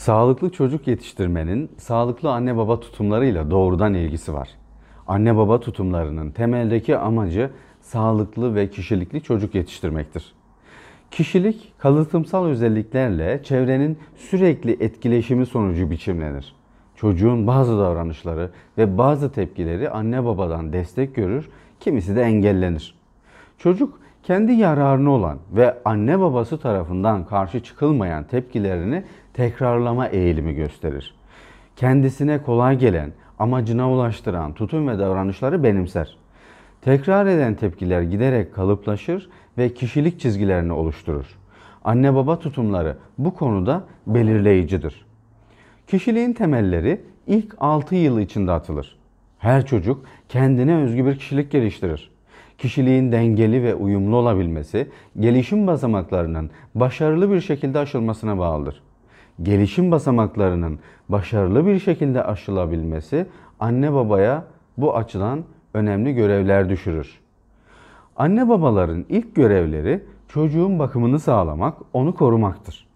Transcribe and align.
Sağlıklı 0.00 0.50
çocuk 0.50 0.86
yetiştirmenin 0.86 1.70
sağlıklı 1.78 2.32
anne 2.32 2.56
baba 2.56 2.80
tutumlarıyla 2.80 3.50
doğrudan 3.50 3.94
ilgisi 3.94 4.34
var. 4.34 4.48
Anne 5.06 5.36
baba 5.36 5.60
tutumlarının 5.60 6.30
temeldeki 6.30 6.96
amacı 6.96 7.50
sağlıklı 7.80 8.54
ve 8.54 8.70
kişilikli 8.70 9.22
çocuk 9.22 9.54
yetiştirmektir. 9.54 10.32
Kişilik 11.10 11.72
kalıtımsal 11.78 12.46
özelliklerle 12.46 13.42
çevrenin 13.42 13.98
sürekli 14.16 14.72
etkileşimi 14.80 15.46
sonucu 15.46 15.90
biçimlenir. 15.90 16.54
Çocuğun 16.96 17.46
bazı 17.46 17.78
davranışları 17.78 18.50
ve 18.78 18.98
bazı 18.98 19.32
tepkileri 19.32 19.90
anne 19.90 20.24
babadan 20.24 20.72
destek 20.72 21.14
görür, 21.14 21.48
kimisi 21.80 22.16
de 22.16 22.22
engellenir. 22.22 22.94
Çocuk 23.58 24.00
kendi 24.22 24.52
yararına 24.52 25.10
olan 25.10 25.38
ve 25.52 25.78
anne 25.84 26.20
babası 26.20 26.58
tarafından 26.58 27.24
karşı 27.24 27.62
çıkılmayan 27.62 28.24
tepkilerini 28.24 29.04
tekrarlama 29.40 30.08
eğilimi 30.08 30.54
gösterir. 30.54 31.14
Kendisine 31.76 32.42
kolay 32.42 32.78
gelen, 32.78 33.12
amacına 33.38 33.92
ulaştıran 33.92 34.52
tutum 34.52 34.88
ve 34.88 34.98
davranışları 34.98 35.62
benimser. 35.62 36.16
Tekrar 36.82 37.26
eden 37.26 37.54
tepkiler 37.54 38.02
giderek 38.02 38.54
kalıplaşır 38.54 39.30
ve 39.58 39.74
kişilik 39.74 40.20
çizgilerini 40.20 40.72
oluşturur. 40.72 41.38
Anne 41.84 42.14
baba 42.14 42.38
tutumları 42.38 42.96
bu 43.18 43.34
konuda 43.34 43.84
belirleyicidir. 44.06 45.06
Kişiliğin 45.86 46.32
temelleri 46.32 47.00
ilk 47.26 47.54
6 47.58 47.94
yıl 47.94 48.20
içinde 48.20 48.52
atılır. 48.52 48.98
Her 49.38 49.66
çocuk 49.66 50.04
kendine 50.28 50.76
özgü 50.76 51.06
bir 51.06 51.16
kişilik 51.16 51.50
geliştirir. 51.50 52.10
Kişiliğin 52.58 53.12
dengeli 53.12 53.62
ve 53.62 53.74
uyumlu 53.74 54.16
olabilmesi, 54.16 54.88
gelişim 55.20 55.66
basamaklarının 55.66 56.50
başarılı 56.74 57.32
bir 57.32 57.40
şekilde 57.40 57.78
aşılmasına 57.78 58.38
bağlıdır. 58.38 58.82
Gelişim 59.42 59.90
basamaklarının 59.90 60.78
başarılı 61.08 61.66
bir 61.66 61.78
şekilde 61.78 62.24
aşılabilmesi 62.24 63.26
anne 63.60 63.92
babaya 63.92 64.44
bu 64.76 64.96
açıdan 64.96 65.44
önemli 65.74 66.14
görevler 66.14 66.68
düşürür. 66.68 67.20
Anne 68.16 68.48
babaların 68.48 69.04
ilk 69.08 69.34
görevleri 69.34 70.04
çocuğun 70.28 70.78
bakımını 70.78 71.18
sağlamak, 71.18 71.78
onu 71.92 72.14
korumaktır. 72.14 72.86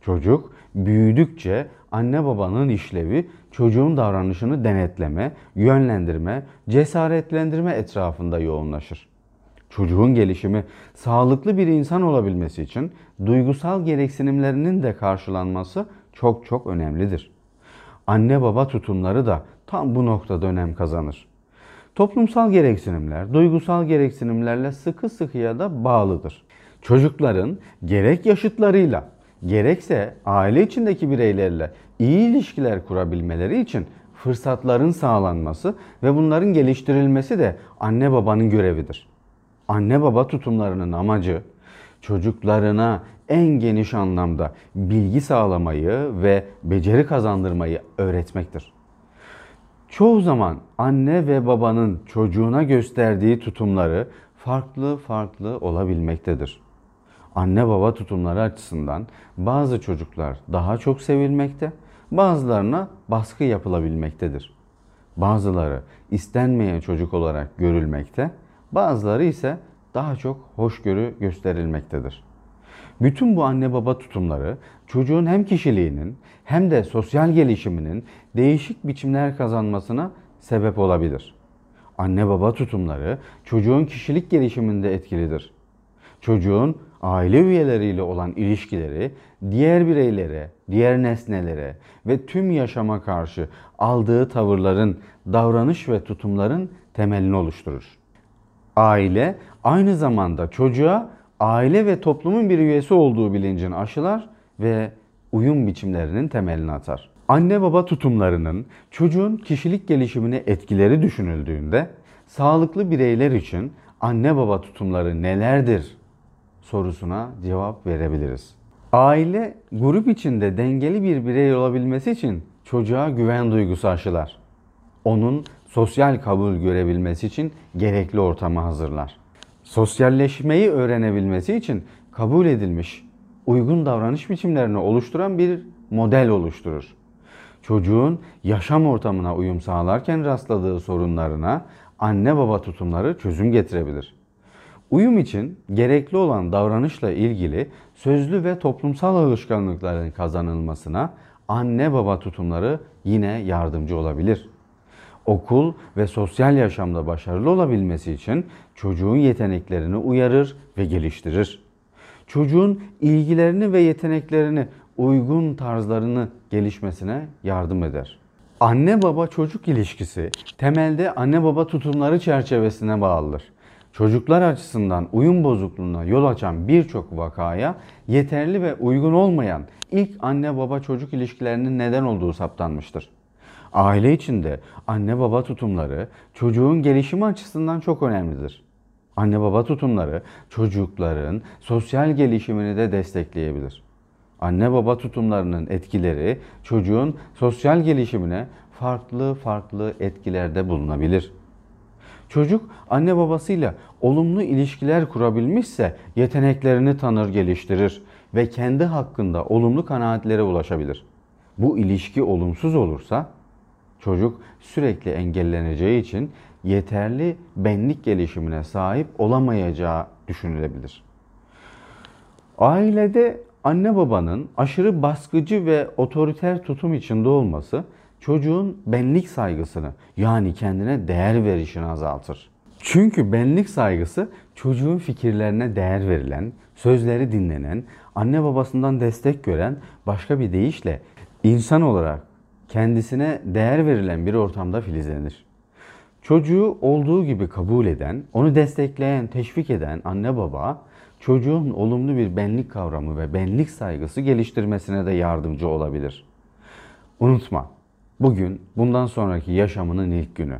Çocuk 0.00 0.52
büyüdükçe 0.74 1.66
anne 1.92 2.24
babanın 2.24 2.68
işlevi 2.68 3.30
çocuğun 3.50 3.96
davranışını 3.96 4.64
denetleme, 4.64 5.32
yönlendirme, 5.54 6.42
cesaretlendirme 6.68 7.72
etrafında 7.72 8.38
yoğunlaşır. 8.38 9.13
Çocuğun 9.76 10.14
gelişimi 10.14 10.64
sağlıklı 10.94 11.58
bir 11.58 11.66
insan 11.66 12.02
olabilmesi 12.02 12.62
için 12.62 12.92
duygusal 13.26 13.84
gereksinimlerinin 13.84 14.82
de 14.82 14.96
karşılanması 14.96 15.86
çok 16.12 16.46
çok 16.46 16.66
önemlidir. 16.66 17.30
Anne 18.06 18.42
baba 18.42 18.68
tutumları 18.68 19.26
da 19.26 19.42
tam 19.66 19.94
bu 19.94 20.06
noktada 20.06 20.46
önem 20.46 20.74
kazanır. 20.74 21.26
Toplumsal 21.94 22.50
gereksinimler, 22.50 23.34
duygusal 23.34 23.84
gereksinimlerle 23.84 24.72
sıkı 24.72 25.08
sıkıya 25.08 25.58
da 25.58 25.84
bağlıdır. 25.84 26.42
Çocukların 26.82 27.58
gerek 27.84 28.26
yaşıtlarıyla, 28.26 29.08
gerekse 29.46 30.14
aile 30.26 30.62
içindeki 30.62 31.10
bireylerle 31.10 31.70
iyi 31.98 32.30
ilişkiler 32.30 32.86
kurabilmeleri 32.86 33.60
için 33.60 33.86
fırsatların 34.14 34.90
sağlanması 34.90 35.74
ve 36.02 36.14
bunların 36.14 36.52
geliştirilmesi 36.52 37.38
de 37.38 37.56
anne 37.80 38.12
babanın 38.12 38.50
görevidir. 38.50 39.13
Anne 39.68 40.02
baba 40.02 40.26
tutumlarının 40.26 40.92
amacı 40.92 41.42
çocuklarına 42.00 43.02
en 43.28 43.46
geniş 43.46 43.94
anlamda 43.94 44.52
bilgi 44.74 45.20
sağlamayı 45.20 46.10
ve 46.22 46.44
beceri 46.62 47.06
kazandırmayı 47.06 47.82
öğretmektir. 47.98 48.72
Çoğu 49.88 50.20
zaman 50.20 50.56
anne 50.78 51.26
ve 51.26 51.46
babanın 51.46 52.00
çocuğuna 52.06 52.62
gösterdiği 52.62 53.40
tutumları 53.40 54.08
farklı 54.36 54.96
farklı 54.96 55.58
olabilmektedir. 55.58 56.60
Anne 57.34 57.68
baba 57.68 57.94
tutumları 57.94 58.40
açısından 58.40 59.06
bazı 59.36 59.80
çocuklar 59.80 60.40
daha 60.52 60.78
çok 60.78 61.00
sevilmekte, 61.00 61.72
bazılarına 62.10 62.88
baskı 63.08 63.44
yapılabilmektedir. 63.44 64.54
Bazıları 65.16 65.82
istenmeyen 66.10 66.80
çocuk 66.80 67.14
olarak 67.14 67.58
görülmekte, 67.58 68.30
bazıları 68.74 69.24
ise 69.24 69.58
daha 69.94 70.16
çok 70.16 70.50
hoşgörü 70.56 71.14
gösterilmektedir. 71.20 72.24
Bütün 73.00 73.36
bu 73.36 73.44
anne 73.44 73.72
baba 73.72 73.98
tutumları 73.98 74.56
çocuğun 74.86 75.26
hem 75.26 75.44
kişiliğinin 75.44 76.16
hem 76.44 76.70
de 76.70 76.84
sosyal 76.84 77.32
gelişiminin 77.32 78.04
değişik 78.36 78.86
biçimler 78.86 79.36
kazanmasına 79.36 80.10
sebep 80.40 80.78
olabilir. 80.78 81.34
Anne 81.98 82.28
baba 82.28 82.52
tutumları 82.52 83.18
çocuğun 83.44 83.84
kişilik 83.84 84.30
gelişiminde 84.30 84.94
etkilidir. 84.94 85.52
Çocuğun 86.20 86.76
aile 87.02 87.40
üyeleriyle 87.40 88.02
olan 88.02 88.32
ilişkileri 88.32 89.12
diğer 89.50 89.86
bireylere, 89.86 90.50
diğer 90.70 91.02
nesnelere 91.02 91.76
ve 92.06 92.26
tüm 92.26 92.50
yaşama 92.50 93.02
karşı 93.02 93.48
aldığı 93.78 94.28
tavırların, 94.28 94.98
davranış 95.32 95.88
ve 95.88 96.04
tutumların 96.04 96.70
temelini 96.94 97.36
oluşturur. 97.36 98.03
Aile 98.76 99.36
aynı 99.64 99.96
zamanda 99.96 100.50
çocuğa 100.50 101.10
aile 101.40 101.86
ve 101.86 102.00
toplumun 102.00 102.50
bir 102.50 102.58
üyesi 102.58 102.94
olduğu 102.94 103.32
bilincini 103.32 103.76
aşılar 103.76 104.28
ve 104.60 104.90
uyum 105.32 105.66
biçimlerinin 105.66 106.28
temelini 106.28 106.72
atar. 106.72 107.10
Anne 107.28 107.62
baba 107.62 107.84
tutumlarının 107.84 108.66
çocuğun 108.90 109.36
kişilik 109.36 109.88
gelişimine 109.88 110.42
etkileri 110.46 111.02
düşünüldüğünde 111.02 111.90
sağlıklı 112.26 112.90
bireyler 112.90 113.30
için 113.30 113.72
anne 114.00 114.36
baba 114.36 114.60
tutumları 114.60 115.22
nelerdir 115.22 115.96
sorusuna 116.60 117.28
cevap 117.42 117.86
verebiliriz. 117.86 118.54
Aile 118.92 119.54
grup 119.72 120.08
içinde 120.08 120.56
dengeli 120.56 121.02
bir 121.02 121.26
birey 121.26 121.54
olabilmesi 121.54 122.10
için 122.10 122.42
çocuğa 122.64 123.10
güven 123.10 123.52
duygusu 123.52 123.88
aşılar. 123.88 124.36
Onun 125.04 125.44
sosyal 125.74 126.20
kabul 126.20 126.54
görebilmesi 126.56 127.26
için 127.26 127.52
gerekli 127.76 128.20
ortamı 128.20 128.60
hazırlar. 128.60 129.16
Sosyalleşmeyi 129.62 130.70
öğrenebilmesi 130.70 131.56
için 131.56 131.84
kabul 132.12 132.46
edilmiş 132.46 133.04
uygun 133.46 133.86
davranış 133.86 134.30
biçimlerini 134.30 134.78
oluşturan 134.78 135.38
bir 135.38 135.62
model 135.90 136.28
oluşturur. 136.28 136.94
Çocuğun 137.62 138.20
yaşam 138.44 138.86
ortamına 138.86 139.34
uyum 139.34 139.60
sağlarken 139.60 140.24
rastladığı 140.24 140.80
sorunlarına 140.80 141.64
anne 141.98 142.36
baba 142.36 142.62
tutumları 142.62 143.18
çözüm 143.18 143.52
getirebilir. 143.52 144.14
Uyum 144.90 145.18
için 145.18 145.58
gerekli 145.72 146.16
olan 146.16 146.52
davranışla 146.52 147.10
ilgili 147.10 147.70
sözlü 147.94 148.44
ve 148.44 148.58
toplumsal 148.58 149.16
alışkanlıkların 149.16 150.10
kazanılmasına 150.10 151.12
anne 151.48 151.92
baba 151.92 152.18
tutumları 152.18 152.80
yine 153.04 153.26
yardımcı 153.26 153.96
olabilir. 153.96 154.53
Okul 155.26 155.72
ve 155.96 156.06
sosyal 156.06 156.56
yaşamda 156.56 157.06
başarılı 157.06 157.50
olabilmesi 157.50 158.12
için 158.12 158.46
çocuğun 158.74 159.16
yeteneklerini 159.16 159.96
uyarır 159.96 160.56
ve 160.78 160.84
geliştirir. 160.84 161.64
Çocuğun 162.26 162.80
ilgilerini 163.00 163.72
ve 163.72 163.80
yeteneklerini 163.80 164.68
uygun 164.96 165.54
tarzlarını 165.54 166.28
gelişmesine 166.50 167.26
yardım 167.44 167.84
eder. 167.84 168.18
Anne 168.60 169.02
baba 169.02 169.26
çocuk 169.26 169.68
ilişkisi 169.68 170.30
temelde 170.58 171.14
anne 171.14 171.44
baba 171.44 171.66
tutumları 171.66 172.20
çerçevesine 172.20 173.00
bağlıdır. 173.00 173.42
Çocuklar 173.92 174.42
açısından 174.42 175.08
uyum 175.12 175.44
bozukluğuna 175.44 176.04
yol 176.04 176.24
açan 176.24 176.68
birçok 176.68 177.16
vakaya 177.16 177.74
yeterli 178.08 178.62
ve 178.62 178.74
uygun 178.74 179.12
olmayan 179.12 179.62
ilk 179.90 180.10
anne 180.20 180.56
baba 180.56 180.80
çocuk 180.80 181.12
ilişkilerinin 181.12 181.78
neden 181.78 182.02
olduğu 182.02 182.32
saptanmıştır. 182.32 183.08
Aile 183.74 184.12
içinde 184.12 184.60
anne 184.86 185.18
baba 185.18 185.42
tutumları 185.42 186.08
çocuğun 186.34 186.82
gelişimi 186.82 187.24
açısından 187.24 187.80
çok 187.80 188.02
önemlidir. 188.02 188.64
Anne 189.16 189.40
baba 189.40 189.64
tutumları 189.64 190.22
çocukların 190.50 191.42
sosyal 191.60 192.16
gelişimini 192.16 192.76
de 192.76 192.92
destekleyebilir. 192.92 193.82
Anne 194.40 194.72
baba 194.72 194.98
tutumlarının 194.98 195.66
etkileri 195.70 196.38
çocuğun 196.62 197.16
sosyal 197.34 197.82
gelişimine 197.82 198.46
farklı 198.72 199.34
farklı 199.34 199.94
etkilerde 200.00 200.68
bulunabilir. 200.68 201.32
Çocuk 202.28 202.70
anne 202.90 203.16
babasıyla 203.16 203.74
olumlu 204.00 204.42
ilişkiler 204.42 205.08
kurabilmişse 205.08 205.96
yeteneklerini 206.16 206.96
tanır, 206.96 207.28
geliştirir 207.28 208.02
ve 208.34 208.48
kendi 208.48 208.84
hakkında 208.84 209.44
olumlu 209.44 209.84
kanaatlere 209.84 210.42
ulaşabilir. 210.42 211.06
Bu 211.58 211.78
ilişki 211.78 212.22
olumsuz 212.22 212.74
olursa 212.74 213.30
çocuk 214.04 214.40
sürekli 214.60 215.10
engelleneceği 215.10 216.00
için 216.02 216.30
yeterli 216.64 217.36
benlik 217.56 218.04
gelişimine 218.04 218.64
sahip 218.64 219.06
olamayacağı 219.18 220.06
düşünülebilir. 220.28 221.04
Ailede 222.58 223.40
Anne 223.64 223.96
babanın 223.96 224.48
aşırı 224.56 225.02
baskıcı 225.02 225.66
ve 225.66 225.88
otoriter 225.96 226.62
tutum 226.62 226.94
içinde 226.94 227.28
olması 227.28 227.84
çocuğun 228.20 228.82
benlik 228.86 229.28
saygısını 229.28 229.92
yani 230.16 230.54
kendine 230.54 231.08
değer 231.08 231.44
verişini 231.44 231.84
azaltır. 231.84 232.50
Çünkü 232.78 233.32
benlik 233.32 233.68
saygısı 233.68 234.28
çocuğun 234.54 234.98
fikirlerine 234.98 235.76
değer 235.76 236.08
verilen, 236.08 236.52
sözleri 236.74 237.32
dinlenen, 237.32 237.84
anne 238.14 238.42
babasından 238.42 239.00
destek 239.00 239.44
gören, 239.44 239.76
başka 240.06 240.40
bir 240.40 240.52
deyişle 240.52 241.00
insan 241.42 241.82
olarak 241.82 242.33
kendisine 242.74 243.40
değer 243.44 243.86
verilen 243.86 244.26
bir 244.26 244.34
ortamda 244.34 244.80
filizlenir. 244.80 245.44
Çocuğu 246.22 246.78
olduğu 246.80 247.24
gibi 247.24 247.48
kabul 247.48 247.86
eden, 247.86 248.22
onu 248.32 248.54
destekleyen, 248.54 249.26
teşvik 249.26 249.70
eden 249.70 250.00
anne 250.04 250.36
baba 250.36 250.82
çocuğun 251.20 251.70
olumlu 251.70 252.16
bir 252.16 252.36
benlik 252.36 252.70
kavramı 252.70 253.18
ve 253.18 253.34
benlik 253.34 253.70
saygısı 253.70 254.20
geliştirmesine 254.20 255.06
de 255.06 255.12
yardımcı 255.12 255.68
olabilir. 255.68 256.24
Unutma, 257.20 257.70
bugün 258.20 258.60
bundan 258.76 259.06
sonraki 259.06 259.52
yaşamının 259.52 260.10
ilk 260.10 260.36
günü. 260.36 260.58